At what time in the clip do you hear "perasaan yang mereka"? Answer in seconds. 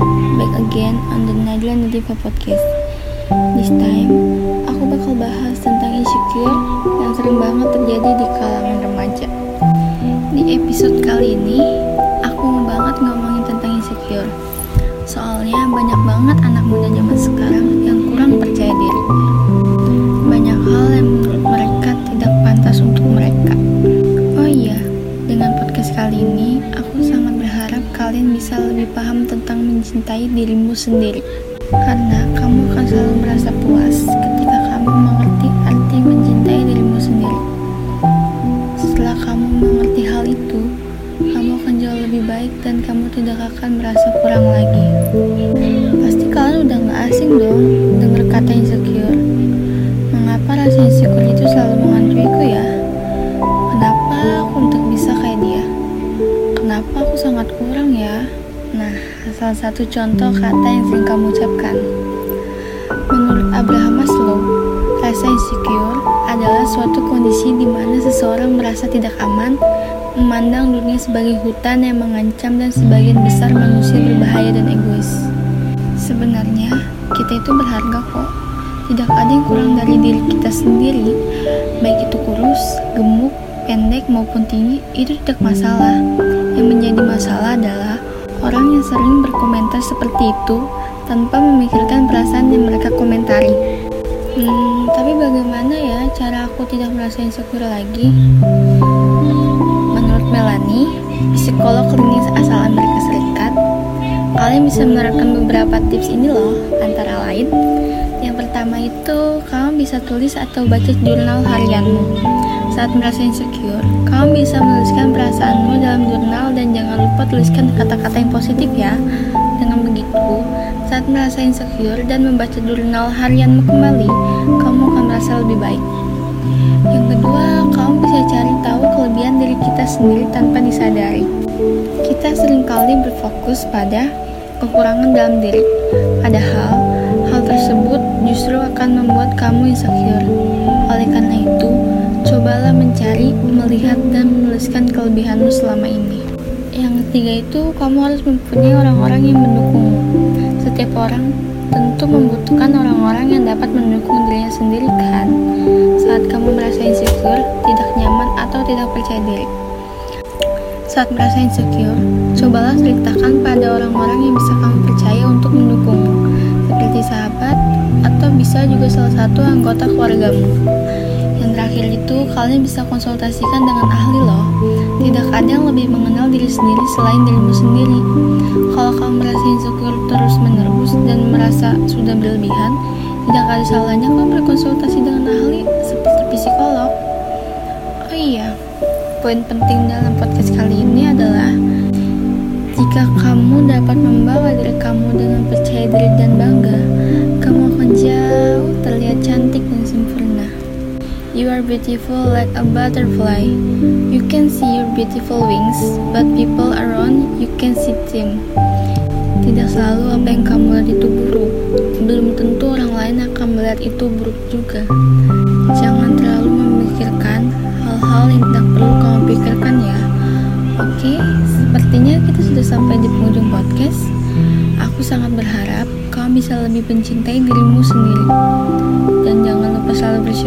92.10-92.90